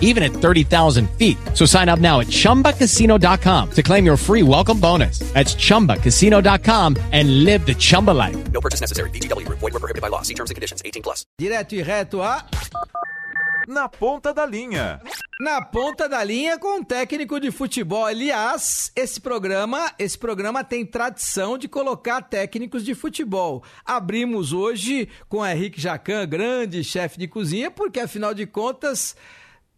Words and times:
even 0.00 0.22
at 0.22 0.32
30,000 0.32 1.10
feet. 1.18 1.36
So 1.52 1.66
sign 1.66 1.90
up 1.90 1.98
now 1.98 2.20
at 2.20 2.28
ChumbaCasino.com 2.28 3.70
to 3.72 3.82
claim 3.82 4.06
your 4.06 4.16
free 4.16 4.42
welcome 4.42 4.80
bonus. 4.80 5.18
That's 5.34 5.54
ChumbaCasino.com 5.54 6.96
and 7.12 7.44
live 7.44 7.66
the 7.66 7.74
Chumba 7.74 8.12
life. 8.12 8.36
No 8.52 8.60
purchase 8.60 8.80
necessary. 8.80 9.10
VGW. 9.10 9.46
Void 9.48 9.60
were 9.60 9.80
prohibited 9.80 10.00
by 10.00 10.08
law. 10.08 10.22
See 10.22 10.34
terms 10.34 10.50
and 10.50 10.54
conditions. 10.54 10.80
18 10.84 11.02
plus. 11.02 11.26
Direto 11.38 11.74
e 11.74 11.82
reto 11.82 12.22
a. 12.22 12.44
Na 13.66 13.88
ponta 13.88 14.34
da 14.34 14.44
linha. 14.44 15.00
Na 15.40 15.62
ponta 15.62 16.06
da 16.06 16.22
linha 16.22 16.58
com 16.58 16.78
um 16.78 16.84
técnico 16.84 17.40
de 17.40 17.50
futebol. 17.50 18.04
Aliás, 18.04 18.92
esse 18.94 19.18
programa, 19.20 19.90
esse 19.98 20.18
programa 20.18 20.62
tem 20.62 20.84
tradição 20.84 21.56
de 21.56 21.66
colocar 21.66 22.20
técnicos 22.22 22.84
de 22.84 22.94
futebol. 22.94 23.64
Abrimos 23.84 24.52
hoje 24.52 25.08
com 25.28 25.44
Henrique 25.44 25.80
Jacan, 25.80 26.26
grande 26.26 26.84
chefe 26.84 27.18
de 27.18 27.26
cozinha, 27.26 27.70
porque 27.70 28.00
afinal 28.00 28.34
de 28.34 28.46
contas, 28.46 29.16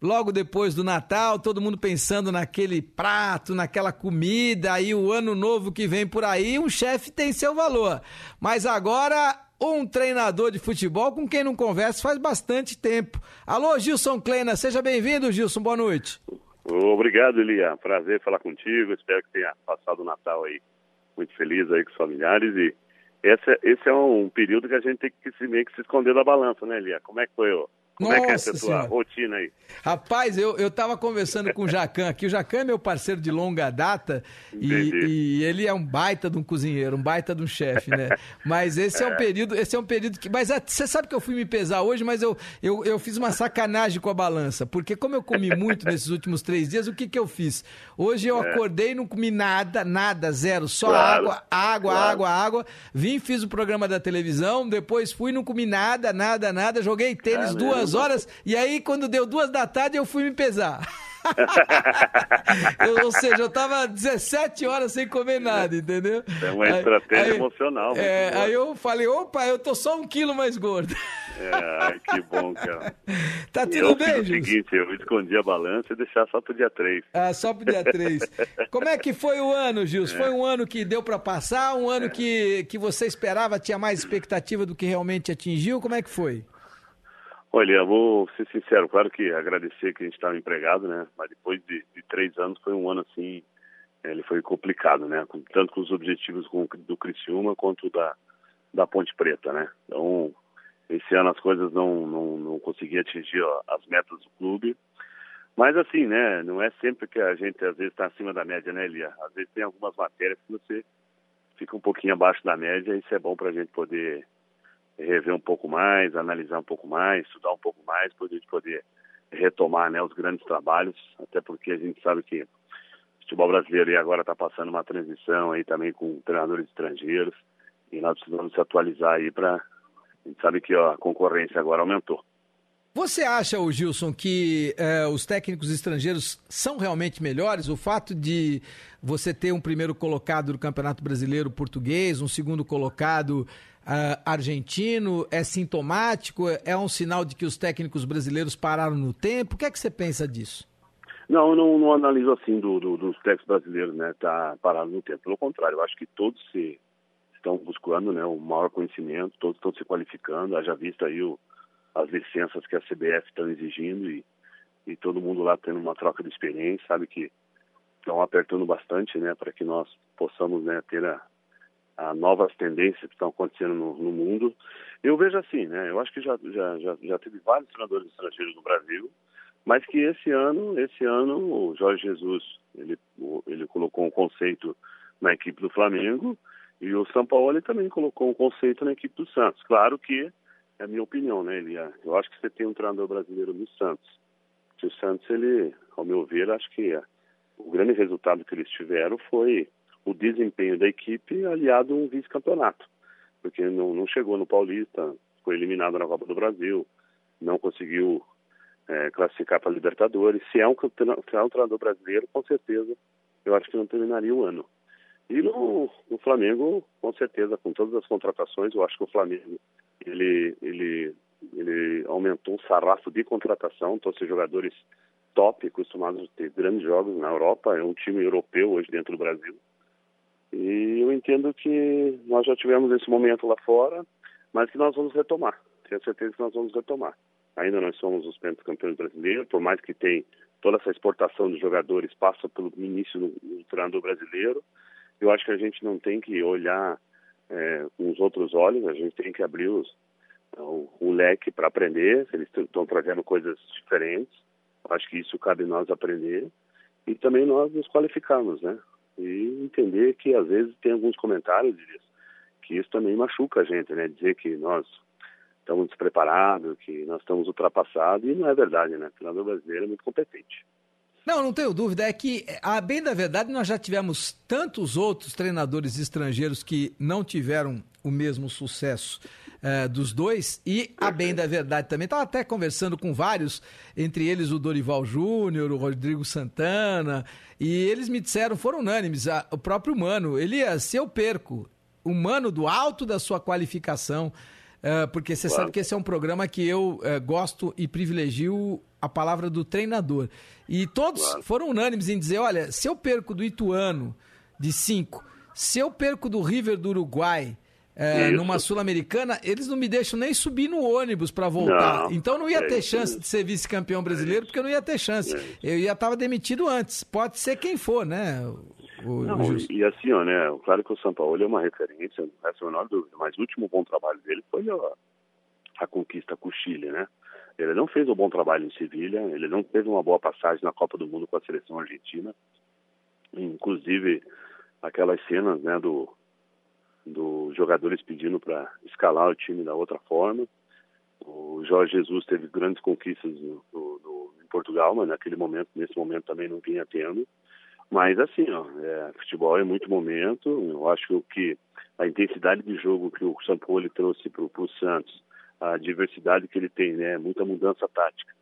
logo 0.01 0.31
depois 0.31 0.75
do 0.75 0.83
Natal, 0.83 1.39
todo 1.39 1.61
mundo 1.61 1.77
pensando 1.77 2.31
naquele 2.31 2.81
prato, 2.81 3.55
naquela 3.55 3.91
comida, 3.91 4.73
aí 4.73 4.93
o 4.93 5.11
ano 5.11 5.35
novo 5.35 5.71
que 5.71 5.87
vem 5.87 6.07
por 6.07 6.23
aí, 6.23 6.59
um 6.59 6.69
chefe 6.69 7.11
tem 7.11 7.33
seu 7.33 7.53
valor. 7.55 8.01
Mas 8.39 8.65
agora 8.65 9.35
um 9.59 9.85
treinador 9.87 10.51
de 10.51 10.59
futebol 10.59 11.11
com 11.11 11.27
quem 11.27 11.43
não 11.43 11.55
conversa 11.55 12.01
faz 12.01 12.17
bastante 12.17 12.79
tempo. 12.79 13.19
Alô, 13.45 13.77
Gilson 13.79 14.21
Kleina, 14.21 14.55
seja 14.55 14.81
bem-vindo, 14.81 15.31
Gilson, 15.31 15.61
boa 15.61 15.77
noite. 15.77 16.21
Obrigado, 16.63 17.39
Elia. 17.39 17.75
Prazer 17.77 18.21
falar 18.21 18.39
contigo. 18.39 18.93
Espero 18.93 19.23
que 19.23 19.31
tenha 19.31 19.53
passado 19.65 20.01
o 20.01 20.05
Natal 20.05 20.43
aí 20.43 20.61
muito 21.15 21.35
feliz 21.35 21.71
aí 21.71 21.83
com 21.83 21.89
os 21.89 21.97
familiares 21.97 22.55
e 22.55 22.75
esse, 23.23 23.59
esse 23.63 23.89
é 23.89 23.93
um 23.93 24.29
período 24.29 24.69
que 24.69 24.75
a 24.75 24.79
gente 24.79 24.99
tem 24.99 25.11
que 25.23 25.31
se, 25.31 25.47
meio 25.47 25.65
que 25.65 25.73
se 25.73 25.81
esconder 25.81 26.13
da 26.13 26.23
balança, 26.23 26.65
né, 26.65 26.77
Elia? 26.77 26.99
Como 27.01 27.19
é 27.19 27.25
que 27.25 27.33
foi, 27.35 27.51
ó? 27.51 27.65
Como 27.97 28.11
Nossa 28.11 28.21
é 28.21 28.25
que 28.25 28.31
é 28.31 28.35
essa 28.35 28.51
tua 28.51 28.59
Senhora. 28.59 28.87
rotina 28.87 29.35
aí? 29.37 29.51
Rapaz, 29.83 30.37
eu, 30.37 30.55
eu 30.57 30.69
tava 30.69 30.95
conversando 30.95 31.51
com 31.51 31.63
o 31.63 31.67
Jacan 31.67 32.07
aqui. 32.07 32.27
O 32.27 32.29
Jacan 32.29 32.59
é 32.59 32.63
meu 32.63 32.77
parceiro 32.77 33.19
de 33.19 33.31
longa 33.31 33.71
data 33.71 34.23
e, 34.53 34.91
e 35.07 35.43
ele 35.43 35.65
é 35.65 35.73
um 35.73 35.83
baita 35.83 36.29
de 36.29 36.37
um 36.37 36.43
cozinheiro, 36.43 36.95
um 36.95 37.01
baita 37.01 37.33
de 37.33 37.41
um 37.41 37.47
chefe, 37.47 37.89
né? 37.89 38.09
Mas 38.45 38.77
esse 38.77 39.03
é. 39.03 39.07
um 39.07 39.15
período, 39.15 39.55
esse 39.55 39.75
é 39.75 39.79
um 39.79 39.83
período 39.83 40.19
que. 40.19 40.29
Mas 40.29 40.51
é, 40.51 40.61
você 40.63 40.85
sabe 40.85 41.07
que 41.07 41.15
eu 41.15 41.19
fui 41.19 41.33
me 41.33 41.43
pesar 41.43 41.81
hoje, 41.81 42.03
mas 42.03 42.21
eu, 42.21 42.37
eu, 42.61 42.85
eu 42.85 42.99
fiz 42.99 43.17
uma 43.17 43.31
sacanagem 43.31 43.99
com 43.99 44.09
a 44.11 44.13
balança. 44.13 44.63
Porque 44.65 44.95
como 44.95 45.15
eu 45.15 45.23
comi 45.23 45.55
muito 45.55 45.85
nesses 45.87 46.09
últimos 46.09 46.43
três 46.43 46.69
dias, 46.69 46.87
o 46.87 46.93
que, 46.93 47.07
que 47.07 47.17
eu 47.17 47.25
fiz? 47.25 47.63
Hoje 47.97 48.27
eu 48.27 48.39
acordei 48.39 48.91
e 48.91 48.95
não 48.95 49.07
comi 49.07 49.31
nada, 49.31 49.83
nada, 49.83 50.31
zero. 50.31 50.67
Só 50.67 50.87
É. 50.87 50.89
Claro, 50.89 51.29
água, 51.29 51.43
água, 51.49 51.91
claro. 51.91 52.11
água, 52.11 52.29
água. 52.29 52.65
Vim, 52.93 53.19
fiz 53.19 53.41
o 53.41 53.47
programa 53.47 53.87
da 53.87 53.99
televisão, 53.99 54.69
depois 54.69 55.11
fui, 55.11 55.31
não 55.31 55.43
comi 55.43 55.65
nada, 55.65 56.13
nada, 56.13 56.53
nada. 56.53 56.81
Joguei 56.81 57.15
tênis 57.15 57.53
Caramba. 57.53 57.59
duas 57.59 57.86
horas 57.95 58.27
e 58.45 58.55
aí 58.55 58.79
quando 58.79 59.07
deu 59.07 59.25
duas 59.25 59.49
da 59.51 59.65
tarde 59.67 59.97
eu 59.97 60.05
fui 60.05 60.23
me 60.23 60.31
pesar. 60.31 60.87
Eu- 62.87 63.05
ou 63.05 63.11
seja, 63.11 63.35
eu 63.41 63.49
tava 63.49 63.85
17 63.87 64.65
horas 64.65 64.93
sem 64.93 65.07
comer 65.07 65.39
nada, 65.39 65.75
entendeu? 65.75 66.23
É 66.41 66.51
uma 66.51 66.69
estratégia 66.69 67.33
aí- 67.33 67.35
emocional. 67.37 67.93
É, 67.97 68.31
aí 68.35 68.53
eu 68.53 68.75
falei, 68.75 69.07
opa, 69.07 69.45
eu 69.45 69.59
tô 69.59 69.75
só 69.75 69.99
um 69.99 70.07
quilo 70.07 70.33
mais 70.33 70.57
gordo. 70.57 70.95
É, 71.39 71.99
que 72.11 72.21
bom, 72.21 72.53
cara. 72.53 72.95
Tá 73.51 73.63
eu 73.63 73.89
tudo 73.89 74.03
fiz 74.03 74.13
bem, 74.13 74.21
o 74.21 74.23
Gilson? 74.25 74.45
seguinte, 74.45 74.67
eu 74.75 74.93
escondi 74.95 75.35
a 75.37 75.41
balança 75.43 75.87
e 75.91 75.95
deixar 75.95 76.27
só 76.29 76.39
pro 76.39 76.53
dia 76.53 76.69
3. 76.69 77.03
Ah, 77.13 77.33
só 77.33 77.53
pro 77.53 77.65
dia 77.65 77.83
3. 77.83 78.19
Como 78.69 78.87
é 78.87 78.97
que 78.97 79.13
foi 79.13 79.39
o 79.39 79.51
ano, 79.51 79.85
Gilson? 79.85 80.15
Foi 80.15 80.29
um 80.29 80.45
ano 80.45 80.65
que 80.67 80.85
deu 80.85 81.01
pra 81.01 81.17
passar? 81.17 81.73
Um 81.75 81.89
ano 81.89 82.09
que, 82.09 82.65
que 82.65 82.77
você 82.77 83.05
esperava, 83.07 83.59
tinha 83.59 83.77
mais 83.79 83.99
expectativa 83.99 84.65
do 84.65 84.75
que 84.75 84.85
realmente 84.85 85.31
atingiu? 85.31 85.81
Como 85.81 85.95
é 85.95 86.01
que 86.01 86.09
foi? 86.09 86.45
Olha, 87.59 87.83
vou 87.83 88.29
ser 88.37 88.47
sincero, 88.49 88.87
claro 88.87 89.09
que 89.09 89.31
agradecer 89.31 89.91
que 89.91 90.03
a 90.03 90.05
gente 90.05 90.13
estava 90.13 90.37
empregado, 90.37 90.87
né? 90.87 91.07
Mas 91.17 91.27
depois 91.27 91.59
de, 91.65 91.83
de 91.95 92.03
três 92.03 92.37
anos 92.37 92.59
foi 92.61 92.71
um 92.71 92.87
ano 92.87 93.01
assim, 93.01 93.41
eh, 94.03 94.11
ele 94.11 94.21
foi 94.21 94.43
complicado, 94.43 95.07
né? 95.07 95.25
Tanto 95.51 95.73
com 95.73 95.81
os 95.81 95.91
objetivos 95.91 96.47
com- 96.49 96.67
do 96.87 96.95
Criciúma 96.95 97.55
quanto 97.55 97.89
da, 97.89 98.15
da 98.71 98.85
Ponte 98.85 99.11
Preta, 99.15 99.51
né? 99.51 99.67
Então, 99.87 100.31
esse 100.87 101.15
ano 101.15 101.31
as 101.31 101.39
coisas 101.39 101.73
não, 101.73 102.05
não, 102.05 102.37
não 102.37 102.59
consegui 102.59 102.99
atingir 102.99 103.41
ó, 103.41 103.61
as 103.69 103.83
metas 103.87 104.19
do 104.19 104.29
clube. 104.37 104.77
Mas 105.55 105.75
assim, 105.75 106.05
né? 106.05 106.43
Não 106.43 106.61
é 106.61 106.69
sempre 106.79 107.07
que 107.07 107.19
a 107.19 107.33
gente 107.33 107.65
às 107.65 107.75
vezes 107.75 107.91
está 107.91 108.05
acima 108.05 108.31
da 108.33 108.45
média, 108.45 108.71
né, 108.71 108.85
Elia? 108.85 109.11
Às 109.23 109.33
vezes 109.33 109.49
tem 109.55 109.63
algumas 109.63 109.95
matérias 109.95 110.37
que 110.45 110.51
você 110.51 110.85
fica 111.57 111.75
um 111.75 111.81
pouquinho 111.81 112.13
abaixo 112.13 112.43
da 112.45 112.55
média 112.55 112.93
e 112.95 112.99
isso 112.99 113.15
é 113.15 113.17
bom 113.17 113.35
para 113.35 113.49
a 113.49 113.51
gente 113.51 113.71
poder 113.71 114.27
rever 114.97 115.33
um 115.33 115.39
pouco 115.39 115.67
mais, 115.67 116.15
analisar 116.15 116.59
um 116.59 116.63
pouco 116.63 116.87
mais, 116.87 117.25
estudar 117.25 117.51
um 117.51 117.57
pouco 117.57 117.79
mais, 117.85 118.13
para 118.13 118.27
a 118.27 118.29
gente 118.29 118.47
poder 118.47 118.83
retomar 119.31 119.91
né, 119.91 120.01
os 120.01 120.13
grandes 120.13 120.45
trabalhos, 120.45 120.95
até 121.19 121.41
porque 121.41 121.71
a 121.71 121.77
gente 121.77 122.01
sabe 122.01 122.23
que 122.23 122.43
o 122.43 122.47
futebol 123.21 123.49
brasileiro 123.49 123.89
aí 123.89 123.97
agora 123.97 124.21
está 124.21 124.35
passando 124.35 124.69
uma 124.69 124.83
transição 124.83 125.51
aí 125.51 125.63
também 125.63 125.91
com 125.91 126.21
treinadores 126.21 126.65
estrangeiros 126.67 127.35
e 127.91 127.99
nós 127.99 128.17
precisamos 128.19 128.53
se 128.53 128.61
atualizar 128.61 129.15
aí 129.15 129.31
para 129.31 129.55
a 129.55 130.29
gente 130.29 130.41
sabe 130.41 130.59
que 130.59 130.75
ó, 130.75 130.91
a 130.91 130.97
concorrência 130.97 131.59
agora 131.59 131.81
aumentou. 131.81 132.23
Você 132.93 133.21
acha, 133.21 133.59
o 133.59 133.71
Gilson, 133.71 134.11
que 134.11 134.73
eh, 134.75 135.05
os 135.05 135.25
técnicos 135.25 135.69
estrangeiros 135.69 136.41
são 136.49 136.77
realmente 136.77 137.21
melhores? 137.21 137.69
O 137.69 137.77
fato 137.77 138.15
de 138.15 138.61
você 139.01 139.33
ter 139.33 139.51
um 139.51 139.61
primeiro 139.61 139.93
colocado 139.93 140.51
do 140.51 140.57
Campeonato 140.57 141.03
Brasileiro 141.03 141.51
português, 141.51 142.21
um 142.21 142.27
segundo 142.27 142.65
colocado 142.65 143.47
ah, 143.87 144.19
argentino, 144.25 145.25
é 145.31 145.45
sintomático? 145.45 146.43
É 146.65 146.75
um 146.75 146.89
sinal 146.89 147.23
de 147.23 147.37
que 147.37 147.45
os 147.45 147.57
técnicos 147.57 148.03
brasileiros 148.03 148.53
pararam 148.53 148.97
no 148.97 149.13
tempo? 149.13 149.55
O 149.55 149.57
que 149.57 149.63
é 149.63 149.71
que 149.71 149.79
você 149.79 149.89
pensa 149.89 150.27
disso? 150.27 150.67
Não, 151.29 151.51
eu 151.51 151.55
não, 151.55 151.79
não 151.79 151.93
analiso 151.93 152.33
assim 152.33 152.59
do, 152.59 152.81
do, 152.81 152.97
dos 152.97 153.17
técnicos 153.19 153.45
brasileiros, 153.47 153.95
né, 153.95 154.13
tá 154.19 154.57
parado 154.61 154.91
no 154.91 155.01
tempo. 155.01 155.23
Pelo 155.23 155.37
contrário, 155.37 155.77
eu 155.77 155.83
acho 155.83 155.95
que 155.95 156.05
todos 156.05 156.37
se 156.51 156.77
estão 157.35 157.55
buscando, 157.57 158.11
né, 158.11 158.25
o 158.25 158.37
maior 158.37 158.69
conhecimento, 158.69 159.37
todos 159.39 159.55
estão 159.55 159.73
se 159.73 159.85
qualificando, 159.85 160.57
haja 160.57 160.75
vista 160.75 161.05
aí 161.05 161.23
o, 161.23 161.39
as 161.95 162.09
licenças 162.09 162.67
que 162.67 162.75
a 162.75 162.81
CBF 162.81 163.27
estão 163.27 163.49
exigindo 163.49 164.09
e, 164.09 164.23
e 164.85 164.97
todo 164.97 165.21
mundo 165.21 165.43
lá 165.43 165.55
tendo 165.57 165.79
uma 165.79 165.95
troca 165.95 166.23
de 166.23 166.29
experiência, 166.29 166.85
sabe 166.87 167.07
que 167.07 167.31
estão 167.99 168.21
apertando 168.21 168.65
bastante, 168.65 169.17
né, 169.17 169.33
para 169.33 169.53
que 169.53 169.63
nós 169.63 169.87
possamos, 170.17 170.63
né, 170.63 170.81
ter 170.89 171.05
a, 171.05 171.21
a 171.97 172.13
novas 172.13 172.55
tendências 172.55 173.01
que 173.01 173.15
estão 173.15 173.29
acontecendo 173.29 173.73
no, 173.73 173.97
no 173.97 174.11
mundo. 174.11 174.53
Eu 175.03 175.17
vejo 175.17 175.37
assim, 175.37 175.65
né, 175.65 175.89
eu 175.89 175.99
acho 175.99 176.13
que 176.13 176.21
já, 176.21 176.37
já, 176.43 176.79
já, 176.79 176.97
já 177.01 177.19
teve 177.19 177.39
vários 177.39 177.69
treinadores 177.69 178.07
estrangeiros 178.07 178.55
no 178.55 178.61
Brasil, 178.61 179.09
mas 179.65 179.85
que 179.85 179.99
esse 179.99 180.31
ano, 180.31 180.79
esse 180.79 181.03
ano 181.03 181.37
o 181.37 181.75
Jorge 181.75 182.03
Jesus, 182.03 182.43
ele, 182.77 182.97
ele 183.47 183.67
colocou 183.67 184.05
um 184.05 184.11
conceito 184.11 184.75
na 185.19 185.33
equipe 185.33 185.61
do 185.61 185.69
Flamengo 185.69 186.37
e 186.79 186.93
o 186.93 187.05
São 187.07 187.25
Paulo 187.25 187.61
também 187.61 187.89
colocou 187.89 188.29
um 188.29 188.33
conceito 188.33 188.85
na 188.85 188.91
equipe 188.91 189.15
do 189.15 189.27
Santos. 189.31 189.61
Claro 189.63 189.97
que 189.97 190.31
é 190.79 190.83
a 190.83 190.87
minha 190.87 191.01
opinião, 191.01 191.43
né, 191.43 191.57
Elia? 191.57 191.91
Eu 192.05 192.15
acho 192.15 192.29
que 192.29 192.39
você 192.39 192.49
tem 192.49 192.67
um 192.67 192.73
treinador 192.73 193.07
brasileiro 193.07 193.53
no 193.53 193.67
Santos. 193.69 194.07
O 194.81 194.91
Santos, 194.91 195.27
ele, 195.29 195.73
ao 195.95 196.05
meu 196.05 196.23
ver, 196.23 196.51
acho 196.51 196.69
que 196.71 196.93
é, 196.93 197.01
o 197.57 197.71
grande 197.71 197.93
resultado 197.93 198.45
que 198.45 198.53
eles 198.53 198.69
tiveram 198.69 199.17
foi 199.29 199.67
o 200.09 200.13
desempenho 200.13 200.77
da 200.77 200.87
equipe 200.87 201.45
aliado 201.45 201.93
a 201.93 201.97
um 201.97 202.07
vice-campeonato. 202.07 202.85
Porque 203.41 203.63
não, 203.69 203.93
não 203.93 204.07
chegou 204.07 204.37
no 204.37 204.45
Paulista, 204.45 205.13
foi 205.43 205.55
eliminado 205.55 205.99
na 205.99 206.07
Copa 206.07 206.25
do 206.25 206.33
Brasil, 206.33 206.87
não 207.41 207.59
conseguiu 207.59 208.23
é, 208.87 209.11
classificar 209.11 209.59
para 209.59 209.69
a 209.69 209.73
Libertadores. 209.73 210.41
Se 210.51 210.59
é 210.59 210.67
um, 210.67 210.75
se 210.75 211.35
é 211.35 211.43
um 211.43 211.49
treinador 211.49 211.77
brasileiro, 211.77 212.27
com 212.31 212.41
certeza, 212.43 212.95
eu 213.43 213.53
acho 213.53 213.69
que 213.69 213.77
não 213.77 213.85
terminaria 213.85 214.33
o 214.33 214.43
ano. 214.43 214.65
E 215.29 215.41
no, 215.41 215.89
no 216.09 216.17
Flamengo, 216.19 216.83
com 217.01 217.11
certeza, 217.13 217.57
com 217.57 217.73
todas 217.73 217.93
as 217.95 218.07
contratações, 218.07 218.73
eu 218.73 218.83
acho 218.83 218.97
que 218.97 219.03
o 219.03 219.11
Flamengo 219.11 219.59
ele, 220.05 220.55
ele, 220.61 221.13
ele 221.53 222.05
aumentou 222.07 222.55
o 222.55 222.61
sarrafo 222.61 223.11
de 223.11 223.25
contratação, 223.25 223.99
trouxe 223.99 224.25
jogadores 224.25 224.73
top, 225.35 225.67
acostumados 225.67 226.23
a 226.23 226.37
ter 226.37 226.49
grandes 226.51 226.83
jogos 226.83 227.17
na 227.17 227.29
Europa, 227.29 227.77
é 227.77 227.83
um 227.83 227.93
time 227.93 228.23
europeu 228.23 228.71
hoje 228.71 228.89
dentro 228.89 229.11
do 229.11 229.19
Brasil. 229.19 229.55
E 230.51 230.99
eu 231.01 231.11
entendo 231.11 231.53
que 231.53 232.19
nós 232.25 232.45
já 232.45 232.55
tivemos 232.55 232.91
esse 232.91 233.09
momento 233.09 233.47
lá 233.47 233.55
fora, 233.65 234.05
mas 234.53 234.69
que 234.69 234.77
nós 234.77 234.95
vamos 234.95 235.13
retomar. 235.13 235.59
Tenho 235.87 236.03
certeza 236.03 236.33
que 236.33 236.39
nós 236.39 236.53
vamos 236.53 236.73
retomar. 236.73 237.17
Ainda 237.55 237.81
nós 237.81 237.95
somos 237.97 238.25
os 238.25 238.37
campeões 238.63 238.95
brasileiros, 238.95 239.47
por 239.47 239.59
mais 239.59 239.81
que 239.81 239.93
tem 239.93 240.25
toda 240.61 240.77
essa 240.77 240.91
exportação 240.91 241.51
de 241.51 241.59
jogadores 241.59 242.13
passa 242.13 242.47
pelo 242.49 242.71
início 242.77 243.19
do, 243.19 243.27
do 243.27 243.63
treinador 243.69 244.01
brasileiro. 244.01 244.63
Eu 245.19 245.31
acho 245.31 245.45
que 245.45 245.51
a 245.51 245.57
gente 245.57 245.83
não 245.83 245.97
tem 245.97 246.21
que 246.21 246.41
olhar 246.43 246.99
é, 247.49 247.85
com 247.97 248.11
os 248.11 248.19
outros 248.19 248.53
olhos, 248.53 248.87
a 248.87 248.93
gente 248.93 249.15
tem 249.15 249.31
que 249.31 249.41
abrir 249.41 249.67
os, 249.69 249.95
o, 250.57 250.87
o 250.99 251.11
leque 251.11 251.51
para 251.51 251.67
aprender. 251.67 252.27
Eles 252.31 252.47
estão 252.55 252.85
trazendo 252.85 253.23
coisas 253.23 253.57
diferentes. 253.73 254.33
Acho 254.89 255.09
que 255.09 255.17
isso 255.17 255.37
cabe 255.39 255.65
nós 255.65 255.89
aprender 255.89 256.47
e 257.05 257.15
também 257.15 257.45
nós 257.45 257.73
nos 257.73 257.87
qualificarmos, 257.87 258.61
né? 258.61 258.77
E 259.17 259.61
entender 259.63 260.13
que 260.15 260.35
às 260.35 260.47
vezes 260.47 260.75
tem 260.81 260.91
alguns 260.91 261.15
comentários 261.15 261.75
que 262.61 262.75
isso 262.75 262.89
também 262.89 263.15
machuca 263.15 263.61
a 263.61 263.63
gente, 263.63 263.93
né? 263.93 264.07
Dizer 264.07 264.35
que 264.35 264.55
nós 264.57 264.85
estamos 265.59 265.87
despreparados, 265.87 266.77
que 266.79 267.05
nós 267.05 267.19
estamos 267.21 267.47
ultrapassados, 267.47 268.27
e 268.27 268.33
não 268.33 268.47
é 268.47 268.53
verdade, 268.53 268.97
né? 268.97 269.07
O 269.07 269.11
treinador 269.11 269.45
brasileiro 269.45 269.85
é 269.85 269.87
muito 269.87 270.03
competente. 270.03 270.65
Não, 271.25 271.43
não 271.43 271.51
tenho 271.51 271.73
dúvida. 271.73 272.03
É 272.03 272.13
que, 272.13 272.45
a 272.61 272.79
bem 272.79 273.03
da 273.03 273.13
verdade, 273.13 273.51
nós 273.51 273.67
já 273.67 273.77
tivemos 273.77 274.31
tantos 274.47 274.95
outros 274.95 275.33
treinadores 275.33 275.99
estrangeiros 275.99 276.63
que 276.63 276.93
não 276.97 277.23
tiveram 277.23 277.83
o 278.03 278.09
mesmo 278.09 278.49
sucesso 278.49 279.19
é, 279.67 279.85
dos 279.85 280.13
dois. 280.13 280.61
E, 280.65 280.91
a 280.97 281.11
bem 281.11 281.35
da 281.35 281.45
verdade, 281.45 281.89
também 281.89 282.05
estava 282.05 282.23
até 282.23 282.41
conversando 282.41 282.97
com 282.97 283.13
vários, 283.13 283.61
entre 283.97 284.25
eles 284.25 284.49
o 284.49 284.57
Dorival 284.57 285.03
Júnior, 285.03 285.73
o 285.73 285.77
Rodrigo 285.77 286.23
Santana, 286.23 287.25
e 287.59 287.67
eles 287.67 288.07
me 288.07 288.21
disseram, 288.21 288.55
foram 288.55 288.79
unânimes, 288.79 289.27
a, 289.27 289.45
o 289.51 289.57
próprio 289.57 289.93
Mano, 289.93 290.39
ele 290.39 290.57
ia 290.57 290.79
ser 290.79 291.01
o 291.01 291.07
perco, 291.07 291.69
o 292.01 292.13
Mano 292.13 292.49
do 292.49 292.65
alto 292.65 293.05
da 293.05 293.19
sua 293.19 293.39
qualificação 293.39 294.31
Uh, 294.77 295.07
porque 295.07 295.35
você 295.35 295.47
claro. 295.47 295.63
sabe 295.63 295.71
que 295.71 295.79
esse 295.79 295.91
é 295.91 295.97
um 295.97 296.03
programa 296.03 296.47
que 296.47 296.65
eu 296.65 297.01
uh, 297.01 297.19
gosto 297.19 297.73
e 297.75 297.87
privilegio 297.87 298.79
a 299.01 299.09
palavra 299.09 299.49
do 299.49 299.65
treinador. 299.65 300.29
E 300.69 300.85
todos 300.85 301.23
claro. 301.23 301.41
foram 301.41 301.69
unânimes 301.69 302.07
em 302.07 302.17
dizer: 302.17 302.37
olha, 302.37 302.71
se 302.71 302.87
eu 302.87 302.95
perco 302.95 303.33
do 303.33 303.43
Ituano 303.43 304.15
de 304.59 304.71
5, 304.71 305.25
se 305.55 305.79
eu 305.79 305.89
perco 305.89 306.29
do 306.29 306.41
River 306.41 306.77
do 306.77 306.89
Uruguai. 306.89 307.57
Uh, 307.97 308.31
numa 308.35 308.59
Sul-Americana, 308.59 309.39
eles 309.43 309.67
não 309.67 309.75
me 309.75 309.87
deixam 309.87 310.19
nem 310.19 310.31
subir 310.31 310.67
no 310.67 310.79
ônibus 310.81 311.31
para 311.31 311.49
voltar. 311.49 312.03
Não, 312.03 312.11
então 312.11 312.37
não 312.37 312.47
ia 312.47 312.59
é 312.59 312.67
ter 312.67 312.79
chance 312.83 313.13
isso. 313.13 313.19
de 313.21 313.27
ser 313.27 313.43
vice-campeão 313.43 314.03
brasileiro, 314.03 314.45
porque 314.45 314.59
eu 314.59 314.63
não 314.63 314.69
ia 314.69 314.83
ter 314.83 314.99
chance. 314.99 315.35
É 315.35 315.39
eu 315.63 315.79
ia 315.79 315.93
estar 315.93 316.13
demitido 316.13 316.67
antes. 316.67 317.03
Pode 317.03 317.39
ser 317.39 317.55
quem 317.55 317.75
for, 317.75 318.05
né? 318.05 318.39
O, 319.03 319.23
não, 319.23 319.39
o 319.39 319.71
e 319.71 319.83
assim, 319.83 320.11
ó, 320.11 320.23
né, 320.23 320.35
claro 320.63 320.83
que 320.83 320.93
o 320.93 320.97
São 320.97 321.11
Paulo 321.11 321.41
é 321.41 321.47
uma 321.47 321.61
referência, 321.61 322.23
não 322.23 322.29
resta 322.43 322.65
a 322.65 322.67
menor 322.67 322.87
dúvida, 322.87 323.15
mas 323.17 323.35
o 323.35 323.41
último 323.41 323.67
bom 323.67 323.83
trabalho 323.83 324.19
dele 324.19 324.43
foi 324.51 324.63
a, 324.69 325.83
a 325.83 325.87
conquista 325.87 326.37
com 326.37 326.49
o 326.49 326.53
Chile, 326.53 326.91
né? 326.91 327.07
Ele 327.57 327.73
não 327.73 327.87
fez 327.87 328.07
um 328.07 328.13
bom 328.13 328.29
trabalho 328.29 328.65
em 328.65 328.71
Sevilha, 328.71 329.21
ele 329.33 329.47
não 329.47 329.63
teve 329.63 329.89
uma 329.89 330.03
boa 330.03 330.19
passagem 330.19 330.63
na 330.63 330.71
Copa 330.71 330.99
do 330.99 331.07
Mundo 331.07 331.25
com 331.25 331.37
a 331.37 331.41
seleção 331.41 331.79
argentina. 331.79 332.35
Inclusive, 333.33 334.21
aquelas 334.83 335.19
cenas, 335.27 335.59
né, 335.63 335.79
do, 335.79 336.07
do 337.13 337.53
jogadores 337.55 338.01
pedindo 338.01 338.39
para 338.39 338.71
escalar 338.85 339.29
o 339.29 339.35
time 339.35 339.63
da 339.63 339.73
outra 339.73 339.97
forma. 339.99 340.45
O 341.25 341.63
Jorge 341.65 341.93
Jesus 341.93 342.25
teve 342.25 342.47
grandes 342.47 342.81
conquistas 342.81 343.31
no, 343.39 343.63
no, 343.73 343.99
no, 344.03 344.33
em 344.43 344.47
Portugal, 344.47 344.93
mas 344.95 345.07
naquele 345.07 345.35
momento, 345.35 345.69
nesse 345.75 345.97
momento 345.97 346.25
também 346.25 346.47
não 346.47 346.59
vinha 346.59 346.85
tendo. 346.85 347.27
Mas 347.89 348.19
assim, 348.19 348.49
ó, 348.49 348.65
é, 348.81 349.11
futebol 349.19 349.57
é 349.57 349.63
muito 349.63 349.89
momento. 349.89 350.49
Eu 350.49 350.89
acho 350.89 351.23
que 351.33 351.57
a 351.97 352.05
intensidade 352.05 352.61
de 352.61 352.75
jogo 352.75 353.11
que 353.11 353.23
o 353.23 353.35
São 353.45 353.57
Paulo 353.57 353.89
trouxe 353.89 354.29
para 354.29 354.43
o 354.43 354.69
Santos, 354.79 355.23
a 355.59 355.77
diversidade 355.77 356.47
que 356.47 356.57
ele 356.57 356.69
tem, 356.69 356.93
né, 356.93 357.17
muita 357.17 357.43
mudança 357.43 357.87
tática. 357.87 358.33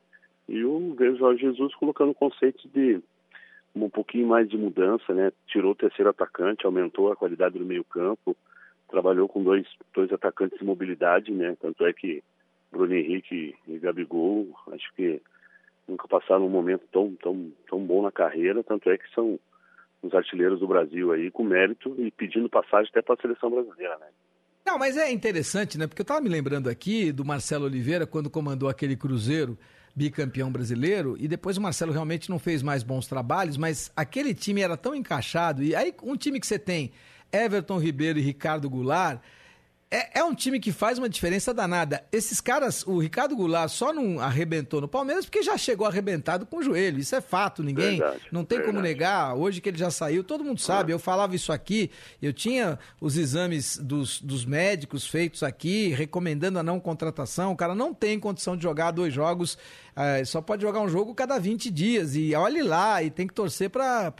E 0.49 0.63
o 0.63 0.93
vejo 0.93 1.17
Jorge 1.17 1.41
Jesus 1.41 1.73
colocando 1.75 2.13
conceitos 2.13 2.69
de 2.71 3.01
um 3.75 3.89
pouquinho 3.89 4.27
mais 4.27 4.47
de 4.49 4.57
mudança, 4.57 5.13
né? 5.13 5.31
Tirou 5.47 5.71
o 5.71 5.75
terceiro 5.75 6.09
atacante, 6.09 6.65
aumentou 6.65 7.11
a 7.11 7.15
qualidade 7.15 7.59
do 7.59 7.65
meio 7.65 7.83
campo, 7.83 8.35
trabalhou 8.89 9.27
com 9.27 9.43
dois 9.43 9.65
dois 9.93 10.11
atacantes 10.11 10.57
de 10.57 10.65
mobilidade, 10.65 11.31
né? 11.31 11.55
Tanto 11.59 11.85
é 11.85 11.93
que 11.93 12.23
Bruno 12.71 12.93
Henrique 12.93 13.55
e 13.67 13.77
Gabigol, 13.79 14.47
acho 14.71 14.93
que 14.95 15.21
nunca 15.87 16.07
passaram 16.07 16.45
um 16.45 16.49
momento 16.49 16.83
tão, 16.91 17.15
tão, 17.15 17.51
tão 17.69 17.79
bom 17.79 18.01
na 18.01 18.11
carreira, 18.11 18.63
tanto 18.63 18.89
é 18.89 18.97
que 18.97 19.09
são 19.13 19.39
os 20.01 20.13
artilheiros 20.13 20.59
do 20.59 20.67
Brasil 20.67 21.11
aí 21.11 21.31
com 21.31 21.43
mérito 21.43 21.95
e 21.97 22.11
pedindo 22.11 22.49
passagem 22.49 22.89
até 22.89 23.01
para 23.01 23.15
a 23.15 23.21
seleção 23.21 23.49
brasileira, 23.49 23.97
né? 23.97 24.07
Não, 24.65 24.79
mas 24.79 24.97
é 24.97 25.11
interessante, 25.11 25.77
né? 25.77 25.85
Porque 25.85 26.01
eu 26.01 26.03
estava 26.03 26.21
me 26.21 26.29
lembrando 26.29 26.69
aqui 26.69 27.11
do 27.11 27.23
Marcelo 27.23 27.65
Oliveira 27.65 28.07
quando 28.07 28.29
comandou 28.29 28.67
aquele 28.67 28.95
Cruzeiro 28.95 29.57
bicampeão 29.95 30.51
brasileiro 30.51 31.15
e 31.17 31.27
depois 31.27 31.57
o 31.57 31.61
Marcelo 31.61 31.93
realmente 31.93 32.29
não 32.29 32.37
fez 32.37 32.61
mais 32.61 32.83
bons 32.83 33.07
trabalhos, 33.07 33.57
mas 33.57 33.91
aquele 33.95 34.33
time 34.33 34.61
era 34.61 34.75
tão 34.75 34.93
encaixado 34.93 35.63
e 35.63 35.73
aí 35.75 35.93
um 36.03 36.17
time 36.17 36.39
que 36.39 36.47
você 36.47 36.59
tem 36.59 36.91
Everton 37.35 37.77
Ribeiro 37.77 38.19
e 38.19 38.21
Ricardo 38.21 38.69
Goulart 38.69 39.19
é, 39.95 40.19
é, 40.19 40.23
um 40.23 40.33
time 40.33 40.59
que 40.59 40.71
faz 40.71 40.97
uma 40.97 41.07
diferença 41.07 41.53
danada. 41.53 42.03
Esses 42.11 42.41
caras, 42.41 42.83
o 42.85 42.97
Ricardo 42.97 43.35
Goulart 43.35 43.69
só 43.69 43.93
não 43.93 44.19
arrebentou 44.19 44.81
no 44.81 44.87
Palmeiras 44.87 45.25
porque 45.25 45.43
já 45.43 45.57
chegou 45.57 45.85
arrebentado 45.85 46.45
com 46.45 46.57
o 46.57 46.63
joelho. 46.63 46.99
Isso 46.99 47.15
é 47.15 47.21
fato, 47.21 47.63
ninguém 47.63 47.99
verdade, 47.99 48.21
não 48.31 48.43
tem 48.43 48.57
verdade. 48.57 48.75
como 48.75 48.83
negar. 48.85 49.35
Hoje 49.35 49.61
que 49.61 49.69
ele 49.69 49.77
já 49.77 49.91
saiu, 49.91 50.23
todo 50.23 50.43
mundo 50.43 50.59
sabe. 50.59 50.91
É. 50.91 50.95
Eu 50.95 50.99
falava 50.99 51.35
isso 51.35 51.51
aqui, 51.51 51.91
eu 52.21 52.33
tinha 52.33 52.79
os 52.99 53.15
exames 53.15 53.77
dos, 53.77 54.19
dos 54.19 54.43
médicos 54.43 55.07
feitos 55.07 55.43
aqui, 55.43 55.89
recomendando 55.89 56.57
a 56.59 56.63
não 56.63 56.79
contratação. 56.79 57.51
O 57.51 57.55
cara 57.55 57.75
não 57.75 57.93
tem 57.93 58.19
condição 58.19 58.57
de 58.57 58.63
jogar 58.63 58.91
dois 58.91 59.13
jogos 59.13 59.57
é, 59.95 60.25
só 60.25 60.41
pode 60.41 60.61
jogar 60.61 60.81
um 60.81 60.89
jogo 60.89 61.15
cada 61.15 61.39
20 61.39 61.71
dias. 61.71 62.15
E 62.15 62.35
olhe 62.35 62.61
lá, 62.61 63.01
e 63.01 63.09
tem 63.09 63.25
que 63.25 63.33
torcer 63.33 63.69
para 63.69 64.11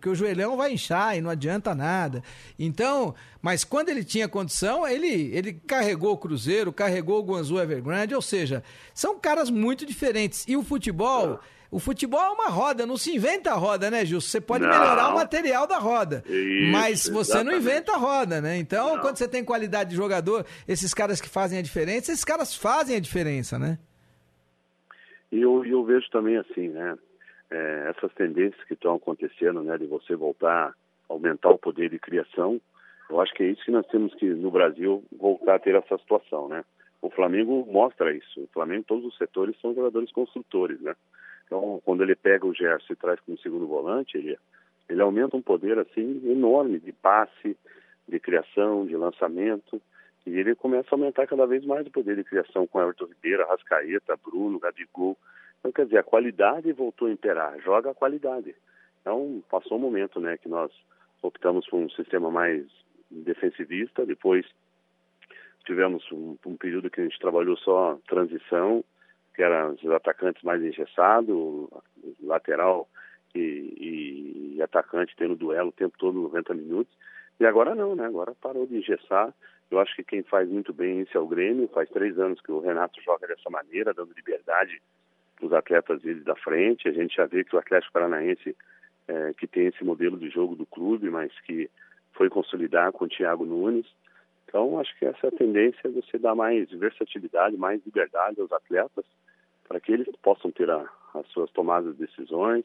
que 0.00 0.08
o 0.08 0.14
joelhão 0.14 0.56
vai 0.56 0.72
inchar 0.72 1.16
e 1.16 1.20
não 1.20 1.30
adianta 1.30 1.74
nada. 1.74 2.22
Então, 2.56 3.14
mas 3.42 3.64
quando 3.64 3.88
ele 3.88 4.04
tinha 4.04 4.28
condição, 4.28 4.86
ele, 4.86 5.30
ele 5.34 5.52
carregou 5.52 6.12
o 6.12 6.16
Cruzeiro, 6.16 6.72
carregou 6.72 7.18
o 7.18 7.24
Guangzhou 7.24 7.60
Evergrande, 7.60 8.14
ou 8.14 8.22
seja, 8.22 8.62
são 8.94 9.18
caras 9.18 9.50
muito 9.50 9.84
diferentes. 9.84 10.44
E 10.46 10.56
o 10.56 10.62
futebol. 10.62 11.40
O 11.70 11.80
futebol 11.80 12.20
é 12.20 12.30
uma 12.30 12.50
roda, 12.50 12.86
não 12.86 12.96
se 12.96 13.12
inventa 13.12 13.50
a 13.50 13.54
roda, 13.54 13.90
né, 13.90 14.04
Gil? 14.04 14.20
Você 14.20 14.40
pode 14.40 14.62
não. 14.62 14.70
melhorar 14.70 15.08
o 15.08 15.16
material 15.16 15.66
da 15.66 15.76
roda, 15.76 16.22
Isso, 16.24 16.70
mas 16.70 17.08
você 17.08 17.32
exatamente. 17.32 17.50
não 17.52 17.58
inventa 17.58 17.92
a 17.94 17.96
roda, 17.96 18.40
né? 18.40 18.56
Então, 18.58 18.94
não. 18.94 19.02
quando 19.02 19.16
você 19.16 19.26
tem 19.26 19.42
qualidade 19.42 19.90
de 19.90 19.96
jogador, 19.96 20.46
esses 20.68 20.94
caras 20.94 21.20
que 21.20 21.28
fazem 21.28 21.58
a 21.58 21.62
diferença, 21.62 22.12
esses 22.12 22.24
caras 22.24 22.54
fazem 22.54 22.94
a 22.94 23.00
diferença, 23.00 23.58
né? 23.58 23.76
E 25.34 25.42
eu, 25.42 25.64
eu 25.64 25.82
vejo 25.82 26.08
também 26.10 26.36
assim, 26.36 26.68
né? 26.68 26.96
É, 27.50 27.92
essas 27.96 28.14
tendências 28.14 28.62
que 28.68 28.74
estão 28.74 28.94
acontecendo, 28.94 29.64
né? 29.64 29.76
De 29.76 29.84
você 29.84 30.14
voltar, 30.14 30.72
aumentar 31.08 31.50
o 31.50 31.58
poder 31.58 31.90
de 31.90 31.98
criação. 31.98 32.60
Eu 33.10 33.20
acho 33.20 33.34
que 33.34 33.42
é 33.42 33.46
isso 33.48 33.64
que 33.64 33.72
nós 33.72 33.84
temos 33.88 34.14
que, 34.14 34.26
no 34.26 34.48
Brasil, 34.52 35.02
voltar 35.10 35.56
a 35.56 35.58
ter 35.58 35.74
essa 35.74 35.98
situação, 35.98 36.46
né? 36.48 36.64
O 37.02 37.10
Flamengo 37.10 37.66
mostra 37.68 38.14
isso. 38.14 38.42
O 38.42 38.48
Flamengo, 38.52 38.84
todos 38.86 39.04
os 39.06 39.18
setores 39.18 39.60
são 39.60 39.74
jogadores 39.74 40.12
construtores, 40.12 40.80
né? 40.80 40.94
Então, 41.46 41.82
quando 41.84 42.04
ele 42.04 42.14
pega 42.14 42.46
o 42.46 42.54
Gerson 42.54 42.92
e 42.92 42.96
traz 42.96 43.18
como 43.18 43.36
segundo 43.38 43.66
volante, 43.66 44.16
ele, 44.16 44.38
ele 44.88 45.02
aumenta 45.02 45.36
um 45.36 45.42
poder, 45.42 45.80
assim, 45.80 46.22
enorme 46.30 46.78
de 46.78 46.92
passe, 46.92 47.56
de 48.06 48.20
criação, 48.20 48.86
de 48.86 48.96
lançamento. 48.96 49.82
E 50.26 50.38
ele 50.38 50.54
começa 50.54 50.88
a 50.90 50.94
aumentar 50.94 51.26
cada 51.26 51.46
vez 51.46 51.64
mais 51.64 51.86
o 51.86 51.90
poder 51.90 52.16
de 52.16 52.24
criação 52.24 52.66
com 52.66 52.80
Everton 52.80 53.06
Ribeiro, 53.06 53.46
Rascaeta, 53.46 54.16
Bruno, 54.16 54.58
Gabigol. 54.58 55.16
Então, 55.58 55.72
quer 55.72 55.84
dizer, 55.84 55.98
a 55.98 56.02
qualidade 56.02 56.72
voltou 56.72 57.08
a 57.08 57.12
imperar, 57.12 57.58
joga 57.60 57.90
a 57.90 57.94
qualidade. 57.94 58.54
Então, 59.00 59.42
passou 59.50 59.76
um 59.76 59.80
momento 59.80 60.18
né, 60.18 60.38
que 60.38 60.48
nós 60.48 60.72
optamos 61.22 61.66
por 61.68 61.78
um 61.78 61.90
sistema 61.90 62.30
mais 62.30 62.64
defensivista, 63.10 64.06
depois 64.06 64.46
tivemos 65.64 66.04
um, 66.12 66.36
um 66.46 66.56
período 66.56 66.90
que 66.90 67.00
a 67.00 67.04
gente 67.04 67.18
trabalhou 67.18 67.56
só 67.56 67.98
transição, 68.06 68.84
que 69.34 69.42
eram 69.42 69.72
os 69.72 69.90
atacantes 69.90 70.42
mais 70.42 70.62
engessados, 70.62 71.68
lateral 72.22 72.88
e, 73.34 74.54
e, 74.56 74.62
atacante 74.62 75.14
tendo 75.16 75.34
duelo 75.34 75.70
o 75.70 75.72
tempo 75.72 75.96
todo, 75.98 76.20
90 76.20 76.54
minutos. 76.54 76.94
E 77.40 77.44
agora 77.44 77.74
não, 77.74 77.96
né? 77.96 78.06
Agora 78.06 78.34
parou 78.40 78.66
de 78.66 78.76
engessar 78.76 79.34
eu 79.74 79.80
acho 79.80 79.94
que 79.96 80.04
quem 80.04 80.22
faz 80.22 80.48
muito 80.48 80.72
bem 80.72 81.00
isso 81.00 81.16
é 81.16 81.20
o 81.20 81.26
Grêmio. 81.26 81.68
Faz 81.68 81.88
três 81.90 82.16
anos 82.18 82.40
que 82.40 82.52
o 82.52 82.60
Renato 82.60 83.00
joga 83.02 83.26
dessa 83.26 83.50
maneira, 83.50 83.92
dando 83.92 84.14
liberdade 84.14 84.80
para 85.36 85.46
os 85.46 85.52
atletas 85.52 86.00
dele 86.00 86.20
da 86.20 86.36
frente. 86.36 86.88
A 86.88 86.92
gente 86.92 87.16
já 87.16 87.26
vê 87.26 87.42
que 87.42 87.56
o 87.56 87.58
Atlético 87.58 87.92
Paranaense, 87.92 88.56
é, 89.08 89.32
que 89.36 89.48
tem 89.48 89.66
esse 89.66 89.82
modelo 89.82 90.16
de 90.16 90.30
jogo 90.30 90.54
do 90.54 90.64
clube, 90.64 91.10
mas 91.10 91.32
que 91.40 91.68
foi 92.12 92.30
consolidar 92.30 92.92
com 92.92 93.04
o 93.04 93.08
Thiago 93.08 93.44
Nunes. 93.44 93.86
Então, 94.46 94.78
acho 94.78 94.96
que 94.96 95.06
essa 95.06 95.26
é 95.26 95.28
a 95.28 95.36
tendência 95.36 95.90
você 95.90 96.18
dar 96.18 96.36
mais 96.36 96.70
versatilidade, 96.70 97.56
mais 97.56 97.84
liberdade 97.84 98.40
aos 98.40 98.52
atletas, 98.52 99.04
para 99.66 99.80
que 99.80 99.90
eles 99.90 100.06
possam 100.22 100.52
ter 100.52 100.70
a, 100.70 100.88
as 101.14 101.26
suas 101.32 101.50
tomadas 101.50 101.96
de 101.96 102.06
decisões, 102.06 102.64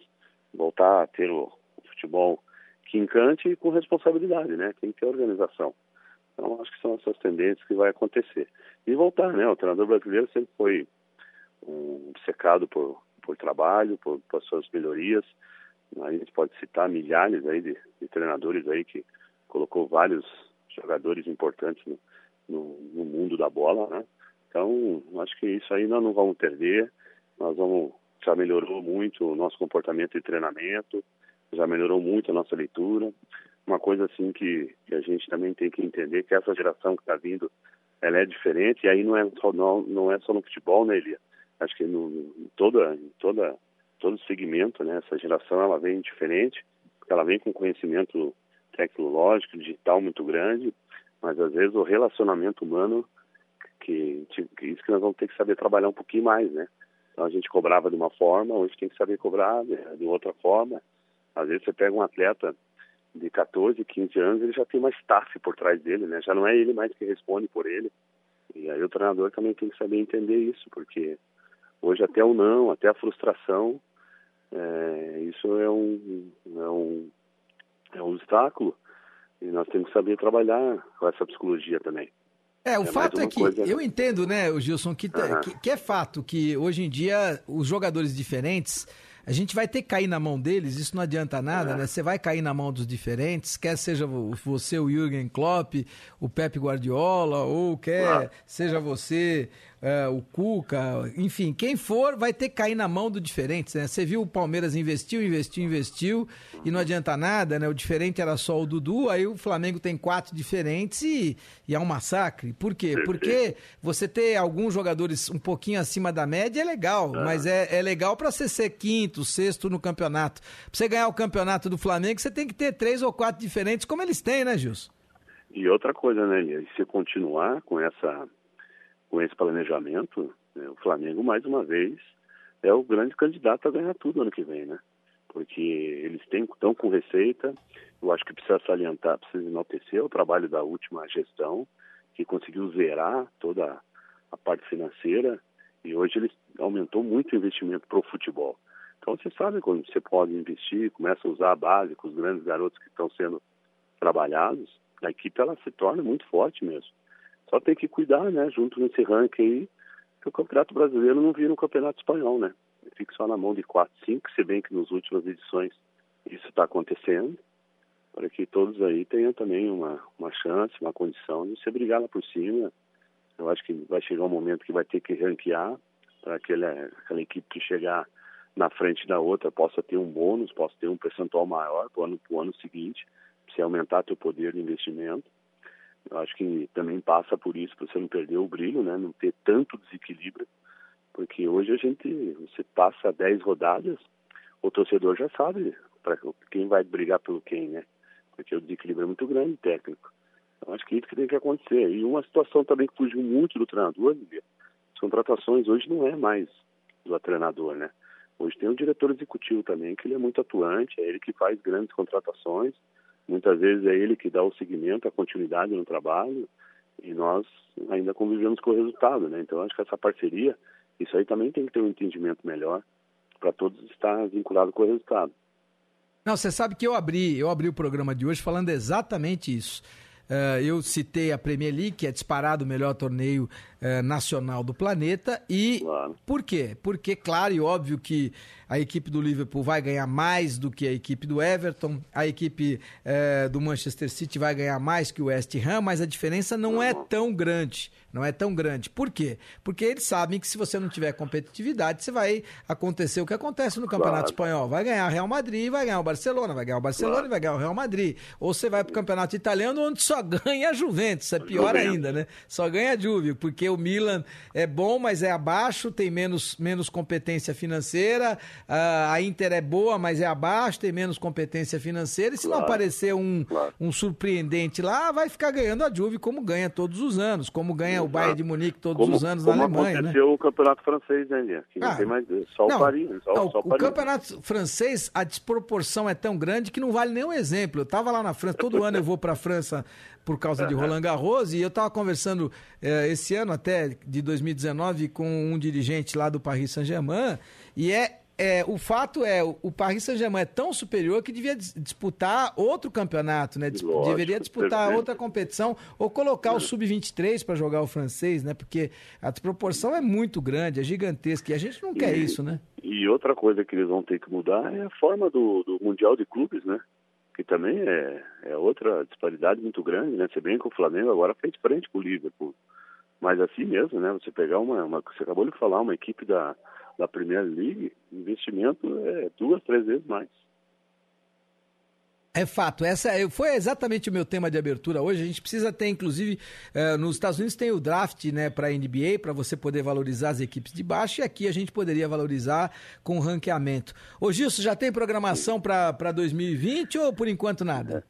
voltar 0.54 1.02
a 1.02 1.08
ter 1.08 1.32
o, 1.32 1.52
o 1.78 1.82
futebol 1.88 2.44
que 2.86 3.00
encante 3.00 3.50
e 3.50 3.56
com 3.56 3.70
responsabilidade, 3.70 4.56
né? 4.56 4.76
Tem 4.80 4.92
que 4.92 5.00
ter 5.00 5.08
organização. 5.08 5.74
Então, 6.40 6.62
acho 6.62 6.72
que 6.72 6.82
são 6.82 6.96
essas 6.96 7.18
tendências 7.18 7.68
que 7.68 7.74
vai 7.74 7.90
acontecer. 7.90 8.48
E 8.88 8.96
voltar, 8.96 9.34
né? 9.34 9.46
O 9.48 9.56
treinador 9.58 9.88
brasileiro 9.88 10.30
sempre 10.32 10.50
foi 10.58 10.88
um 11.68 12.14
secado 12.26 12.66
por, 12.68 13.02
por 13.22 13.36
trabalho, 13.36 13.98
por, 13.98 14.20
por 14.30 14.42
suas 14.44 14.66
melhorias. 14.72 15.26
A 16.02 16.12
gente 16.12 16.32
pode 16.32 16.58
citar 16.60 16.88
milhares 16.88 17.46
aí 17.46 17.62
de, 17.62 17.78
de 18.02 18.08
treinadores 18.08 18.66
aí 18.70 18.86
que 18.86 19.06
colocou 19.50 19.88
vários 19.88 20.26
jogadores 20.70 21.28
importantes 21.28 21.84
no, 21.86 22.00
no, 22.48 22.78
no, 22.94 23.06
mundo 23.06 23.36
da 23.36 23.50
bola, 23.50 23.88
né? 23.90 24.06
Então, 24.48 25.04
acho 25.22 25.38
que 25.40 25.48
isso 25.48 25.74
aí 25.74 25.88
nós 25.88 26.02
não 26.02 26.14
vamos 26.14 26.38
perder. 26.38 26.92
Nós 27.38 27.56
vamos 27.58 27.92
já 28.24 28.36
melhorou 28.36 28.82
muito 28.82 29.26
o 29.26 29.36
nosso 29.36 29.58
comportamento 29.58 30.14
de 30.14 30.22
treinamento, 30.22 31.04
já 31.54 31.66
melhorou 31.66 32.02
muito 32.02 32.32
a 32.32 32.34
nossa 32.34 32.56
leitura. 32.56 33.12
Uma 33.70 33.78
coisa 33.78 34.06
assim 34.06 34.32
que, 34.32 34.76
que 34.88 34.96
a 34.96 35.02
gente 35.02 35.30
também 35.30 35.54
tem 35.54 35.70
que 35.70 35.86
entender 35.86 36.24
que 36.24 36.34
essa 36.34 36.56
geração 36.56 36.96
que 36.96 37.04
está 37.04 37.16
vindo, 37.16 37.52
ela 38.02 38.18
é 38.18 38.26
diferente 38.26 38.84
e 38.84 38.90
aí 38.90 39.04
não 39.04 39.16
é 39.16 39.30
só 39.40 39.54
não, 39.54 39.84
não 39.84 40.12
é 40.12 40.18
só 40.22 40.34
no 40.34 40.42
futebol, 40.42 40.84
né, 40.86 40.98
Elia? 40.98 41.20
Acho 41.60 41.78
que 41.78 41.84
no, 41.84 42.10
em 42.10 42.50
toda 42.56 42.96
em 42.96 43.12
toda 43.20 43.56
todo 44.00 44.20
segmento, 44.22 44.84
né? 44.84 44.98
Essa 45.06 45.20
geração 45.20 45.62
ela 45.62 45.78
vem 45.78 46.02
diferente, 46.02 46.66
ela 47.08 47.24
vem 47.24 47.38
com 47.38 47.54
conhecimento 47.54 48.34
tecnológico, 48.76 49.56
digital 49.56 50.02
muito 50.02 50.24
grande, 50.24 50.74
mas 51.22 51.40
às 51.40 51.54
vezes 51.54 51.76
o 51.76 51.84
relacionamento 51.84 52.66
humano 52.66 53.06
que, 53.82 54.26
que 54.58 54.66
isso 54.66 54.82
que 54.82 54.92
nós 54.92 55.02
vamos 55.02 55.16
ter 55.16 55.28
que 55.28 55.38
saber 55.38 55.56
trabalhar 55.56 55.90
um 55.90 55.94
pouquinho 55.94 56.24
mais, 56.24 56.52
né? 56.52 56.68
Então 57.14 57.24
a 57.24 57.30
gente 57.30 57.48
cobrava 57.48 57.88
de 57.92 57.96
uma 57.96 58.10
forma, 58.10 58.56
hoje 58.56 58.76
tem 58.80 58.90
que 58.90 58.98
saber 58.98 59.20
cobrar 59.20 59.64
de 59.64 60.06
outra 60.06 60.34
forma. 60.42 60.82
Às 61.36 61.48
vezes 61.48 61.64
você 61.64 61.72
pega 61.72 61.96
um 61.96 62.02
atleta 62.02 62.56
de 63.14 63.30
14, 63.30 63.84
15 63.84 64.20
anos, 64.20 64.42
ele 64.42 64.52
já 64.52 64.66
tem 64.66 64.80
uma 64.80 64.90
staff 64.90 65.38
por 65.40 65.56
trás 65.56 65.82
dele, 65.82 66.06
né? 66.06 66.22
Já 66.22 66.34
não 66.34 66.48
é 66.48 66.56
ele 66.56 66.74
mais 66.74 66.94
que 66.94 67.06
responde 67.06 67.48
por 67.48 67.66
ele. 67.66 67.92
E 68.56 68.70
aí 68.70 68.82
o 68.84 68.90
treinador 68.90 69.32
também 69.32 69.54
tem 69.54 69.70
que 69.70 69.78
saber 69.78 69.98
entender 69.98 70.38
isso, 70.38 70.70
porque 70.72 71.18
hoje 71.82 72.04
até 72.04 72.24
o 72.24 72.34
não, 72.34 72.72
até 72.72 72.88
a 72.88 72.94
frustração, 72.94 73.80
é, 74.52 75.20
isso 75.30 75.60
é 75.60 75.70
um, 75.70 76.32
é 76.56 76.70
um 76.70 77.10
é 77.94 78.02
um 78.02 78.14
obstáculo 78.14 78.76
e 79.42 79.46
nós 79.46 79.68
temos 79.70 79.88
que 79.88 79.94
saber 79.94 80.18
trabalhar 80.18 80.78
com 81.00 81.08
essa 81.08 81.26
psicologia 81.26 81.80
também. 81.80 82.10
É, 82.64 82.78
o 82.78 82.84
é 82.84 82.86
fato 82.86 83.22
é 83.22 83.28
que 83.28 83.40
coisa... 83.40 83.64
eu 83.64 83.80
entendo, 83.80 84.28
né, 84.28 84.52
o 84.52 84.60
Gilson, 84.60 84.94
que, 84.94 85.08
uhum. 85.08 85.42
que, 85.42 85.60
que, 85.60 85.70
é 85.70 85.78
fato 85.78 86.22
que 86.22 86.58
hoje 86.58 86.84
em 86.84 86.90
dia 86.90 87.42
os 87.48 87.68
jogadores 87.68 88.16
diferentes, 88.16 88.86
a 89.26 89.32
gente 89.32 89.56
vai 89.56 89.68
ter 89.68 89.82
que 89.82 89.88
cair 89.88 90.08
na 90.08 90.20
mão 90.20 90.40
deles, 90.40 90.78
isso 90.78 90.96
não 90.96 91.04
adianta 91.04 91.42
nada, 91.42 91.72
uhum. 91.72 91.78
né? 91.78 91.88
Você 91.88 92.02
vai 92.02 92.18
cair 92.18 92.42
na 92.42 92.54
mão 92.54 92.72
dos 92.72 92.88
diferentes, 92.88 93.58
quer 93.58 93.78
seja 93.78 94.06
você 94.08 94.80
o 94.80 94.90
Jürgen 94.90 95.28
Klopp, 95.28 95.76
o 96.20 96.28
Pep 96.28 96.58
Guardiola, 96.58 97.44
ou 97.44 97.78
quer 97.78 98.22
uhum. 98.22 98.30
seja 98.46 98.80
você 98.80 99.50
é, 99.82 100.08
o 100.08 100.22
Cuca, 100.22 101.12
enfim, 101.16 101.54
quem 101.54 101.78
for 101.78 102.18
vai 102.18 102.34
ter 102.34 102.50
que 102.50 102.56
cair 102.56 102.76
na 102.76 102.88
mão 102.88 103.10
do 103.10 103.22
diferente, 103.22 103.78
né? 103.78 103.88
Você 103.88 104.06
viu 104.06 104.22
o 104.22 104.28
Palmeiras 104.28 104.76
investiu, 104.76 105.24
investiu, 105.24 105.64
investiu 105.64 106.28
e 106.66 106.72
não 106.72 106.82
adianta 106.82 107.16
nada, 107.16 107.58
né? 107.58 107.68
O 107.68 107.74
diferente 107.74 108.22
era 108.22 108.36
só 108.36 108.62
o 108.62 108.66
Dudu, 108.66 109.10
aí 109.10 109.26
o 109.26 109.38
Flamengo 109.38 109.80
tem 109.80 109.98
quatro 109.98 110.36
diferentes 110.36 111.02
e, 111.02 111.38
e 111.68 111.74
é 111.74 111.80
um 111.80 111.86
massacre. 111.86 112.52
Por 112.52 112.76
quê? 112.76 112.96
Porque 113.06 113.56
você 113.82 114.06
ter 114.08 114.36
alguns 114.36 114.74
jogadores 114.74 115.30
um 115.30 115.40
pouquinho 115.40 115.80
acima 115.80 116.12
da 116.12 116.28
média 116.28 116.62
é 116.62 116.66
legal, 116.66 117.14
ah. 117.16 117.24
mas 117.24 117.46
é, 117.46 117.74
é 117.74 117.82
legal 117.82 118.18
para 118.18 118.32
você 118.32 118.50
ser 118.50 118.72
quinto, 118.72 119.24
sexto 119.24 119.70
no 119.70 119.80
campeonato. 119.80 120.42
Pra 120.42 120.50
você 120.74 120.90
ganhar 120.90 121.08
o 121.08 121.14
campeonato 121.14 121.70
do 121.70 121.78
Flamengo, 121.78 122.20
você 122.20 122.30
tem 122.30 122.46
que 122.46 122.54
ter 122.54 122.74
três 122.74 123.02
ou 123.02 123.14
quatro 123.14 123.42
diferentes, 123.42 123.86
como 123.86 124.02
eles 124.02 124.22
têm, 124.22 124.44
né, 124.44 124.58
Gilson? 124.58 124.92
E 125.52 125.68
outra 125.68 125.94
coisa, 125.94 126.28
né, 126.28 126.42
Lia? 126.42 126.64
Se 126.76 126.86
continuar 126.86 127.62
com 127.64 127.80
essa 127.80 128.28
com 129.10 129.22
esse 129.22 129.36
planejamento, 129.36 130.34
né, 130.56 130.70
o 130.70 130.76
Flamengo, 130.76 131.24
mais 131.24 131.44
uma 131.46 131.64
vez, 131.64 132.00
é 132.62 132.74
o 132.74 132.84
grande 132.84 133.16
candidato 133.16 133.68
a 133.68 133.72
ganhar 133.72 133.94
tudo 133.96 134.22
ano 134.22 134.32
que 134.32 134.44
vem, 134.44 134.66
né? 134.66 134.80
Porque 135.28 135.62
eles 135.62 136.26
têm, 136.28 136.44
estão 136.44 136.74
com 136.74 136.90
receita, 136.90 137.54
eu 138.02 138.12
acho 138.12 138.24
que 138.26 138.34
precisa 138.34 138.60
salientar, 138.66 139.20
precisa 139.20 139.48
enaltecer 139.50 140.04
o 140.04 140.10
trabalho 140.10 140.50
da 140.50 140.64
última 140.64 141.08
gestão, 141.08 141.68
que 142.16 142.26
conseguiu 142.26 142.70
zerar 142.72 143.28
toda 143.40 143.80
a 144.32 144.38
parte 144.38 144.68
financeira 144.68 145.40
e 145.84 145.96
hoje 145.96 146.18
eles 146.18 146.32
aumentou 146.58 147.04
muito 147.04 147.34
o 147.34 147.36
investimento 147.36 147.88
para 147.88 148.00
o 148.00 148.04
futebol. 148.04 148.58
Então 149.00 149.16
você 149.16 149.30
sabe 149.32 149.62
quando 149.62 149.86
você 149.86 150.02
pode 150.02 150.34
investir, 150.34 150.92
começa 150.92 151.28
a 151.28 151.32
usar 151.32 151.52
a 151.52 151.56
base 151.56 151.96
com 151.96 152.10
os 152.10 152.16
grandes 152.16 152.44
garotos 152.44 152.78
que 152.80 152.90
estão 152.90 153.10
sendo 153.12 153.42
trabalhados, 154.00 154.70
a 155.02 155.10
equipe 155.10 155.40
ela 155.40 155.58
se 155.64 155.72
torna 155.72 156.04
muito 156.04 156.26
forte 156.28 156.66
mesmo. 156.66 156.92
Só 157.50 157.60
tem 157.60 157.76
que 157.76 157.88
cuidar, 157.88 158.32
né, 158.32 158.50
junto 158.50 158.80
nesse 158.80 159.02
ranking 159.04 159.42
aí, 159.42 159.70
que 160.22 160.30
o 160.30 160.32
Campeonato 160.32 160.74
Brasileiro 160.74 161.22
não 161.22 161.34
vira 161.34 161.52
um 161.52 161.56
Campeonato 161.56 162.00
Espanhol, 162.00 162.40
né? 162.40 162.54
Fica 162.96 163.16
só 163.16 163.28
na 163.28 163.38
mão 163.38 163.54
de 163.54 163.64
4, 163.64 163.92
5, 164.06 164.32
se 164.32 164.44
bem 164.44 164.62
que 164.62 164.74
nas 164.74 164.92
últimas 164.92 165.26
edições 165.26 165.72
isso 166.30 166.48
está 166.48 166.66
acontecendo, 166.66 167.38
para 168.14 168.30
que 168.30 168.46
todos 168.46 168.82
aí 168.82 169.06
tenham 169.06 169.32
também 169.34 169.70
uma, 169.70 170.00
uma 170.18 170.32
chance, 170.32 170.74
uma 170.82 170.94
condição 170.94 171.48
de 171.48 171.60
se 171.62 171.72
brigar 171.72 172.02
lá 172.02 172.08
por 172.08 172.24
cima. 172.26 172.72
Eu 173.38 173.50
acho 173.50 173.64
que 173.64 173.74
vai 173.88 174.02
chegar 174.02 174.26
um 174.26 174.30
momento 174.30 174.66
que 174.66 174.74
vai 174.74 174.84
ter 174.84 175.00
que 175.00 175.14
ranquear 175.14 175.78
para 176.22 176.36
aquela, 176.36 176.70
aquela 176.70 177.22
equipe 177.22 177.48
que 177.50 177.60
chegar 177.62 178.06
na 178.56 178.70
frente 178.70 179.08
da 179.08 179.20
outra 179.20 179.52
possa 179.52 179.82
ter 179.82 179.98
um 179.98 180.10
bônus, 180.12 180.52
possa 180.52 180.76
ter 180.80 180.88
um 180.88 180.98
percentual 180.98 181.46
maior 181.46 181.90
para 181.90 182.02
o 182.02 182.04
ano, 182.04 182.20
ano 182.32 182.54
seguinte, 182.56 183.06
se 183.56 183.62
aumentar 183.62 184.04
teu 184.04 184.18
poder 184.18 184.54
de 184.54 184.60
investimento. 184.60 185.24
Eu 186.12 186.18
acho 186.18 186.36
que 186.36 186.70
também 186.74 187.00
passa 187.00 187.38
por 187.38 187.56
isso, 187.56 187.76
para 187.78 187.88
você 187.88 188.00
não 188.00 188.08
perder 188.08 188.38
o 188.38 188.48
brilho, 188.48 188.82
né? 188.82 188.98
Não 188.98 189.12
ter 189.14 189.34
tanto 189.44 189.78
desequilíbrio, 189.78 190.48
porque 191.14 191.48
hoje 191.48 191.72
a 191.72 191.78
gente, 191.78 192.36
você 192.40 192.64
passa 192.76 193.12
10 193.12 193.42
rodadas, 193.42 194.00
o 194.62 194.72
torcedor 194.72 195.16
já 195.16 195.30
sabe 195.30 195.76
para 196.02 196.18
quem 196.50 196.68
vai 196.68 196.84
brigar 196.84 197.20
pelo 197.20 197.42
quem, 197.42 197.70
né? 197.70 197.84
Porque 198.36 198.56
o 198.56 198.62
desequilíbrio 198.62 199.04
é 199.04 199.08
muito 199.08 199.28
grande 199.28 199.58
técnico. 199.58 200.12
Então 200.58 200.74
acho 200.74 200.86
que 200.86 200.96
isso 200.96 201.08
que 201.08 201.16
tem 201.16 201.28
que 201.28 201.36
acontecer. 201.36 201.90
E 201.90 202.04
uma 202.04 202.24
situação 202.24 202.64
também 202.64 202.88
que 202.88 202.96
fugiu 202.96 203.22
muito 203.22 203.60
do 203.60 203.66
treinador, 203.66 204.16
as 204.94 205.00
contratações 205.00 205.68
hoje 205.68 205.90
não 205.90 206.08
é 206.08 206.16
mais 206.16 206.48
do 207.06 207.20
treinador, 207.20 207.76
né? 207.76 207.90
Hoje 208.38 208.58
tem 208.58 208.70
o 208.70 208.76
diretor 208.76 209.12
executivo 209.12 209.62
também, 209.64 209.96
que 209.96 210.08
ele 210.08 210.16
é 210.16 210.18
muito 210.18 210.40
atuante, 210.40 211.00
é 211.00 211.04
ele 211.04 211.20
que 211.20 211.34
faz 211.34 211.60
grandes 211.62 211.94
contratações, 211.94 212.74
Muitas 213.30 213.60
vezes 213.60 213.86
é 213.86 213.96
ele 213.96 214.16
que 214.16 214.30
dá 214.30 214.44
o 214.44 214.54
seguimento, 214.56 215.08
a 215.08 215.12
continuidade 215.12 215.76
no 215.76 215.86
trabalho 215.86 216.50
e 217.04 217.14
nós 217.14 217.46
ainda 217.90 218.12
convivemos 218.14 218.60
com 218.60 218.72
o 218.72 218.76
resultado, 218.76 219.30
né? 219.30 219.40
Então 219.40 219.62
acho 219.62 219.76
que 219.76 219.82
essa 219.84 219.98
parceria, 219.98 220.58
isso 221.00 221.16
aí 221.16 221.24
também 221.24 221.52
tem 221.52 221.68
que 221.68 221.72
ter 221.72 221.82
um 221.82 221.88
entendimento 221.88 222.46
melhor 222.46 222.82
para 223.40 223.54
todos 223.54 223.80
estar 223.92 224.28
vinculados 224.28 224.74
com 224.74 224.84
o 224.84 224.88
resultado. 224.88 225.32
Não, 226.26 226.36
você 226.36 226.52
sabe 226.52 226.76
que 226.76 226.86
eu 226.86 226.96
abri, 226.96 227.38
eu 227.38 227.50
abri 227.50 227.70
o 227.70 227.74
programa 227.74 228.16
de 228.16 228.26
hoje 228.26 228.42
falando 228.42 228.70
exatamente 228.70 229.56
isso. 229.56 229.84
Uh, 230.30 230.62
eu 230.62 230.82
citei 230.82 231.32
a 231.32 231.38
Premier 231.40 231.74
League, 231.74 231.94
que 231.94 232.06
é 232.06 232.12
disparado 232.12 232.64
o 232.64 232.68
melhor 232.68 232.94
torneio 232.94 233.50
uh, 233.82 234.04
nacional 234.04 234.64
do 234.64 234.74
planeta. 234.74 235.42
E 235.50 235.80
claro. 235.80 236.16
por 236.26 236.44
quê? 236.44 236.78
Porque, 236.84 237.16
claro 237.16 237.54
e 237.54 237.60
óbvio 237.60 237.98
que 237.98 238.32
a 238.70 238.80
equipe 238.80 239.10
do 239.10 239.20
Liverpool 239.20 239.64
vai 239.64 239.82
ganhar 239.82 240.06
mais 240.06 240.60
do 240.60 240.70
que 240.70 240.88
a 240.88 240.92
equipe 240.94 241.26
do 241.26 241.42
Everton, 241.42 242.00
a 242.14 242.28
equipe 242.28 242.80
uh, 243.04 243.50
do 243.50 243.60
Manchester 243.60 244.10
City 244.10 244.38
vai 244.38 244.54
ganhar 244.54 244.80
mais 244.80 245.12
que 245.12 245.22
o 245.22 245.26
West 245.26 245.56
Ham, 245.56 245.82
mas 245.82 246.00
a 246.00 246.06
diferença 246.06 246.56
não 246.56 246.82
é 246.82 246.94
tão 246.94 247.34
grande 247.34 247.92
não 248.12 248.26
é 248.26 248.32
tão 248.32 248.54
grande. 248.54 248.90
Por 248.90 249.10
quê? 249.10 249.38
Porque 249.64 249.86
eles 249.86 250.04
sabem 250.04 250.40
que 250.40 250.48
se 250.48 250.58
você 250.58 250.80
não 250.80 250.90
tiver 250.90 251.12
competitividade, 251.14 252.04
você 252.04 252.12
vai 252.12 252.44
acontecer 252.68 253.22
o 253.22 253.26
que 253.26 253.34
acontece 253.34 253.80
no 253.80 253.88
Campeonato 253.88 254.34
claro. 254.34 254.52
Espanhol. 254.52 254.68
Vai 254.68 254.84
ganhar 254.84 255.08
o 255.08 255.12
Real 255.12 255.28
Madrid, 255.28 255.70
vai 255.72 255.86
ganhar 255.86 256.00
o 256.00 256.04
Barcelona, 256.04 256.54
vai 256.54 256.66
ganhar 256.66 256.78
o 256.78 256.82
Barcelona 256.82 257.16
claro. 257.16 257.28
e 257.28 257.30
vai 257.30 257.40
ganhar 257.40 257.54
o 257.54 257.58
Real 257.58 257.74
Madrid. 257.74 258.18
Ou 258.40 258.54
você 258.54 258.70
vai 258.70 258.84
para 258.84 258.92
o 258.92 258.94
Campeonato 258.94 259.36
Italiano, 259.36 259.82
onde 259.82 260.02
só 260.02 260.22
ganha 260.24 260.70
a 260.70 260.74
Juventus. 260.74 261.32
É 261.34 261.40
pior 261.40 261.68
Juventus. 261.68 261.92
ainda, 261.92 262.12
né? 262.12 262.28
Só 262.48 262.68
ganha 262.70 262.94
a 262.94 262.98
Juve, 262.98 263.34
porque 263.36 263.70
o 263.70 263.78
Milan 263.78 264.24
é 264.54 264.66
bom, 264.66 264.98
mas 264.98 265.22
é 265.22 265.32
abaixo, 265.32 265.92
tem 265.92 266.10
menos, 266.10 266.56
menos 266.58 266.90
competência 266.90 267.54
financeira. 267.54 268.38
A 268.68 269.22
Inter 269.22 269.54
é 269.54 269.62
boa, 269.62 269.98
mas 269.98 270.22
é 270.22 270.26
abaixo, 270.26 270.80
tem 270.80 270.92
menos 270.92 271.18
competência 271.18 271.80
financeira. 271.80 272.36
E 272.36 272.38
se 272.38 272.48
claro, 272.48 272.62
não 272.62 272.68
aparecer 272.68 273.14
um, 273.14 273.44
claro. 273.44 273.74
um 273.80 273.92
surpreendente 273.92 274.82
lá, 274.82 275.12
vai 275.12 275.30
ficar 275.30 275.52
ganhando 275.52 275.84
a 275.84 275.94
Juve 275.94 276.18
como 276.18 276.42
ganha 276.42 276.70
todos 276.70 277.02
os 277.02 277.18
anos, 277.18 277.50
como 277.50 277.74
ganha 277.74 277.96
Exato. 277.96 278.06
o 278.06 278.10
Bayern 278.10 278.36
de 278.36 278.44
Munique 278.44 278.80
todos 278.80 279.04
como, 279.04 279.16
os 279.16 279.24
anos 279.24 279.46
na 279.46 279.54
Alemanha. 279.54 279.70
Como 279.70 280.08
aconteceu 280.08 280.28
né? 280.28 280.34
o 280.34 280.38
campeonato 280.38 280.84
francês, 280.84 281.30
né, 281.30 281.64
Que 281.74 281.80
não 281.80 281.88
ah, 281.88 281.96
tem 281.96 282.06
mais. 282.06 282.26
Só 282.56 282.68
não, 282.68 282.76
o 282.76 282.80
Paris. 282.80 283.10
Só, 283.24 283.34
não, 283.34 283.52
só 283.52 283.60
o, 283.60 283.74
o 283.74 283.78
campeonato 283.78 284.40
francês, 284.42 285.12
a 285.14 285.24
desproporção 285.24 286.10
é 286.10 286.14
tão 286.14 286.38
grande 286.38 286.72
que 286.72 286.80
não 286.80 286.92
vale 286.92 287.12
nenhum 287.12 287.34
exemplo. 287.34 287.82
Eu 287.82 287.84
estava 287.84 288.12
lá 288.12 288.22
na 288.22 288.34
França, 288.34 288.58
todo 288.58 288.84
ano 288.84 288.98
eu 288.98 289.04
vou 289.04 289.18
para 289.18 289.34
a 289.34 289.36
França 289.36 289.86
por 290.30 290.38
causa 290.38 290.68
de 290.68 290.76
Roland 290.76 291.02
Garros 291.02 291.54
e 291.54 291.60
eu 291.60 291.70
estava 291.70 291.90
conversando 291.90 292.52
eh, 292.80 293.08
esse 293.08 293.34
ano 293.34 293.52
até 293.52 293.98
de 294.06 294.22
2019 294.22 295.10
com 295.10 295.26
um 295.26 295.58
dirigente 295.58 296.16
lá 296.16 296.30
do 296.30 296.40
Paris 296.40 296.70
Saint-Germain 296.70 297.40
e 297.76 297.92
é 297.92 298.20
é, 298.40 298.64
o 298.66 298.78
fato 298.78 299.26
é, 299.26 299.44
o 299.44 299.70
Paris 299.70 300.06
Saint-Germain 300.06 300.44
é 300.44 300.46
tão 300.46 300.72
superior 300.72 301.22
que 301.22 301.30
devia 301.30 301.54
disputar 301.58 302.54
outro 302.56 302.90
campeonato, 302.90 303.60
né? 303.60 303.70
Lógico, 303.70 304.06
deveria 304.06 304.40
disputar 304.40 304.70
perfeito. 304.80 304.98
outra 304.98 305.16
competição 305.16 305.76
ou 306.00 306.10
colocar 306.10 306.52
é. 306.52 306.54
o 306.54 306.60
sub-23 306.62 307.46
para 307.46 307.56
jogar 307.56 307.82
o 307.82 307.88
francês, 307.88 308.42
né? 308.42 308.54
Porque 308.54 308.92
a 309.22 309.30
proporção 309.34 309.94
é 309.94 310.00
muito 310.00 310.42
grande, 310.42 310.80
é 310.80 310.84
gigantesca 310.84 311.52
e 311.52 311.54
a 311.54 311.58
gente 311.58 311.84
não 311.84 311.92
e, 311.92 311.96
quer 311.96 312.16
isso, 312.16 312.42
né? 312.42 312.62
E 312.82 313.06
outra 313.10 313.36
coisa 313.36 313.66
que 313.66 313.76
eles 313.76 313.90
vão 313.90 314.02
ter 314.02 314.20
que 314.20 314.32
mudar 314.32 314.74
é 314.74 314.86
a 314.86 314.90
forma 314.92 315.30
do, 315.30 315.64
do 315.64 315.78
Mundial 315.82 316.16
de 316.16 316.26
Clubes, 316.26 316.64
né? 316.64 316.80
Que 317.36 317.44
também 317.44 317.78
é, 317.78 318.24
é 318.44 318.56
outra 318.56 319.04
disparidade 319.04 319.60
muito 319.60 319.84
grande, 319.84 320.16
né? 320.16 320.30
Se 320.34 320.40
bem 320.40 320.58
que 320.58 320.68
o 320.68 320.74
Flamengo 320.74 321.12
agora 321.12 321.36
fez 321.36 321.54
frente 321.62 321.90
com 321.90 322.00
o 322.00 322.02
Liverpool. 322.02 322.56
Mas 323.20 323.38
assim 323.42 323.66
mesmo, 323.66 324.00
né? 324.00 324.14
Você 324.14 324.32
pegar 324.32 324.60
uma, 324.60 324.82
uma 324.86 325.02
você 325.02 325.24
acabou 325.24 325.44
de 325.46 325.58
falar, 325.58 325.82
uma 325.82 325.94
equipe 325.94 326.24
da 326.24 326.56
da 327.00 327.08
Premier 327.08 327.44
League, 327.44 327.94
investimento 328.12 328.86
é 329.06 329.30
duas, 329.38 329.64
três 329.64 329.86
vezes 329.86 330.06
mais. 330.06 330.28
É 332.32 332.46
fato, 332.46 332.86
essa 332.86 333.10
é, 333.10 333.28
foi 333.28 333.56
exatamente 333.56 334.10
o 334.10 334.14
meu 334.14 334.24
tema 334.24 334.52
de 334.52 334.58
abertura 334.58 335.02
hoje. 335.02 335.24
A 335.24 335.26
gente 335.26 335.42
precisa 335.42 335.74
ter, 335.74 335.88
inclusive, 335.88 336.38
eh, 336.76 336.96
nos 336.96 337.16
Estados 337.16 337.40
Unidos 337.40 337.56
tem 337.56 337.72
o 337.72 337.80
draft 337.80 338.24
né, 338.26 338.52
para 338.52 338.68
a 338.68 338.70
NBA, 338.70 339.18
para 339.20 339.34
você 339.34 339.58
poder 339.58 339.82
valorizar 339.82 340.30
as 340.30 340.40
equipes 340.40 340.72
de 340.72 340.84
baixo, 340.84 341.22
e 341.22 341.24
aqui 341.24 341.48
a 341.48 341.52
gente 341.52 341.72
poderia 341.72 342.08
valorizar 342.08 342.72
com 343.04 343.18
o 343.18 343.20
ranqueamento. 343.20 343.94
Ô 344.22 344.32
Gilson, 344.32 344.62
já 344.62 344.76
tem 344.76 344.92
programação 344.92 345.60
para 345.60 346.12
2020 346.12 347.00
ou 347.00 347.14
por 347.14 347.28
enquanto 347.28 347.66
nada? 347.66 348.06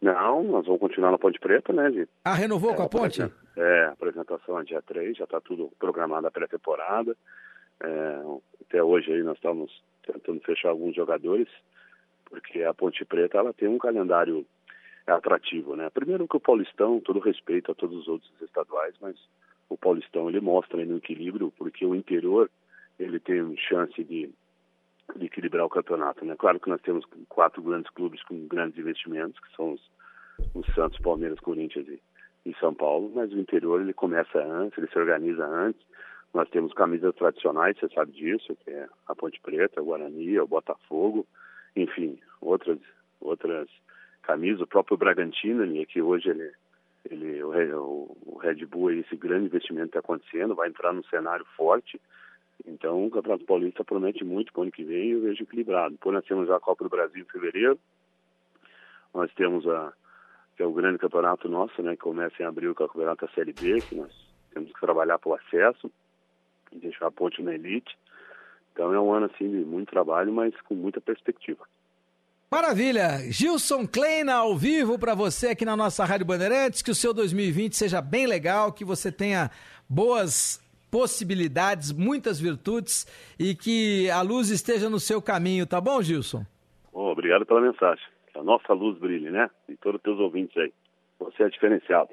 Não, 0.00 0.42
nós 0.44 0.66
vamos 0.66 0.80
continuar 0.80 1.10
na 1.10 1.18
Ponte 1.18 1.40
Preta, 1.40 1.72
né, 1.72 1.90
Gito? 1.90 2.12
Ah, 2.24 2.34
renovou 2.34 2.72
é, 2.72 2.74
com 2.74 2.82
a 2.82 2.88
Ponte? 2.88 3.22
É, 3.56 3.84
apresentação 3.86 4.60
é 4.60 4.64
dia 4.64 4.82
3, 4.82 5.16
já 5.16 5.24
está 5.24 5.40
tudo 5.40 5.72
programado 5.78 6.26
a 6.26 6.30
pré-temporada. 6.30 7.16
É, 7.82 8.20
até 8.62 8.82
hoje 8.82 9.12
aí 9.12 9.22
nós 9.22 9.36
estamos 9.36 9.82
tentando 10.04 10.40
fechar 10.40 10.70
alguns 10.70 10.94
jogadores, 10.94 11.48
porque 12.24 12.62
a 12.62 12.74
Ponte 12.74 13.04
Preta 13.04 13.38
ela 13.38 13.52
tem 13.52 13.68
um 13.68 13.78
calendário 13.78 14.46
atrativo, 15.06 15.74
né? 15.74 15.88
Primeiro 15.90 16.28
que 16.28 16.36
o 16.36 16.40
Paulistão, 16.40 17.00
todo 17.00 17.18
respeito 17.18 17.72
a 17.72 17.74
todos 17.74 17.98
os 18.00 18.08
outros 18.08 18.30
estaduais, 18.42 18.94
mas 19.00 19.16
o 19.68 19.76
Paulistão 19.76 20.28
ele 20.28 20.40
mostra 20.40 20.78
aí 20.78 20.86
no 20.86 20.98
equilíbrio, 20.98 21.52
porque 21.56 21.84
o 21.84 21.94
interior 21.94 22.50
ele 22.98 23.20
tem 23.20 23.56
chance 23.56 24.02
de, 24.04 24.30
de 25.16 25.26
equilibrar 25.26 25.64
o 25.64 25.70
campeonato, 25.70 26.24
né? 26.24 26.34
Claro 26.36 26.60
que 26.60 26.68
nós 26.68 26.80
temos 26.82 27.06
quatro 27.28 27.62
grandes 27.62 27.90
clubes 27.92 28.22
com 28.24 28.46
grandes 28.46 28.78
investimentos, 28.78 29.38
que 29.40 29.54
são 29.56 29.72
os, 29.72 29.90
os 30.54 30.66
Santos, 30.74 30.98
Palmeiras, 31.00 31.40
Corinthians 31.40 31.86
e, 31.88 32.00
e 32.44 32.54
São 32.58 32.74
Paulo, 32.74 33.10
mas 33.14 33.32
o 33.32 33.38
interior 33.38 33.80
ele 33.80 33.92
começa 33.92 34.38
antes, 34.38 34.76
ele 34.76 34.88
se 34.88 34.98
organiza 34.98 35.46
antes, 35.46 35.80
nós 36.32 36.48
temos 36.50 36.72
camisas 36.72 37.14
tradicionais, 37.14 37.76
você 37.78 37.88
sabe 37.88 38.12
disso, 38.12 38.56
que 38.64 38.70
é 38.70 38.88
a 39.06 39.14
Ponte 39.14 39.40
Preta, 39.40 39.80
o 39.80 39.84
Guarani, 39.84 40.38
o 40.38 40.46
Botafogo, 40.46 41.26
enfim, 41.74 42.18
outras 42.40 42.78
outras 43.20 43.68
camisas, 44.22 44.60
o 44.60 44.66
próprio 44.66 44.96
Bragantino, 44.96 45.64
né, 45.66 45.84
que 45.84 46.00
hoje 46.00 46.28
ele, 46.28 46.52
ele 47.10 47.42
o, 47.42 48.38
Red 48.40 48.64
Bull, 48.66 48.92
esse 48.92 49.16
grande 49.16 49.46
investimento 49.46 49.86
está 49.86 49.98
acontecendo, 49.98 50.54
vai 50.54 50.68
entrar 50.68 50.92
num 50.92 51.02
cenário 51.04 51.44
forte, 51.56 52.00
então 52.66 53.06
o 53.06 53.10
Campeonato 53.10 53.44
Paulista 53.44 53.84
promete 53.84 54.24
muito 54.24 54.52
para 54.52 54.60
o 54.60 54.62
ano 54.62 54.72
que 54.72 54.84
vem 54.84 55.10
eu 55.10 55.22
vejo 55.22 55.42
equilibrado. 55.42 55.92
Depois 55.92 56.14
nós 56.14 56.24
temos 56.24 56.50
a 56.50 56.60
Copa 56.60 56.84
do 56.84 56.90
Brasil 56.90 57.22
em 57.22 57.32
fevereiro, 57.32 57.78
nós 59.12 59.32
temos 59.34 59.66
a 59.66 59.92
que 60.56 60.62
é 60.62 60.66
o 60.66 60.72
grande 60.72 60.98
campeonato 60.98 61.48
nosso, 61.48 61.80
né, 61.82 61.92
que 61.92 62.02
começa 62.02 62.42
em 62.42 62.46
abril 62.46 62.74
com 62.74 62.82
é 62.82 62.86
o 62.86 62.88
campeonato 62.88 63.26
da 63.26 63.32
Série 63.32 63.52
B, 63.52 63.80
que 63.80 63.94
nós 63.94 64.12
temos 64.52 64.72
que 64.72 64.80
trabalhar 64.80 65.16
para 65.16 65.30
o 65.30 65.34
acesso 65.34 65.90
e 66.72 66.78
deixar 66.78 67.06
a 67.06 67.10
ponte 67.10 67.42
na 67.42 67.54
elite. 67.54 67.96
Então 68.72 68.92
é 68.92 69.00
um 69.00 69.12
ano 69.12 69.26
assim 69.26 69.50
de 69.50 69.64
muito 69.64 69.90
trabalho, 69.90 70.32
mas 70.32 70.54
com 70.62 70.74
muita 70.74 71.00
perspectiva. 71.00 71.64
Maravilha! 72.50 73.30
Gilson 73.30 73.86
Kleina 73.86 74.34
ao 74.36 74.56
vivo 74.56 74.98
para 74.98 75.14
você 75.14 75.48
aqui 75.48 75.66
na 75.66 75.76
nossa 75.76 76.04
Rádio 76.04 76.24
Bandeirantes. 76.24 76.80
Que 76.80 76.90
o 76.90 76.94
seu 76.94 77.12
2020 77.12 77.76
seja 77.76 78.00
bem 78.00 78.26
legal, 78.26 78.72
que 78.72 78.84
você 78.84 79.12
tenha 79.12 79.50
boas 79.88 80.58
possibilidades, 80.90 81.92
muitas 81.92 82.40
virtudes 82.40 83.06
e 83.38 83.54
que 83.54 84.10
a 84.10 84.22
luz 84.22 84.48
esteja 84.48 84.88
no 84.88 84.98
seu 84.98 85.20
caminho, 85.20 85.66
tá 85.66 85.80
bom, 85.80 86.00
Gilson? 86.00 86.44
Oh, 86.92 87.10
obrigado 87.10 87.44
pela 87.44 87.60
mensagem. 87.60 88.04
Que 88.32 88.38
a 88.38 88.42
nossa 88.42 88.72
luz 88.72 88.98
brilhe, 88.98 89.30
né? 89.30 89.50
E 89.68 89.76
todos 89.76 89.98
os 89.98 90.02
teus 90.02 90.18
ouvintes 90.18 90.56
aí. 90.56 90.72
Você 91.18 91.42
é 91.42 91.48
diferenciado. 91.48 92.10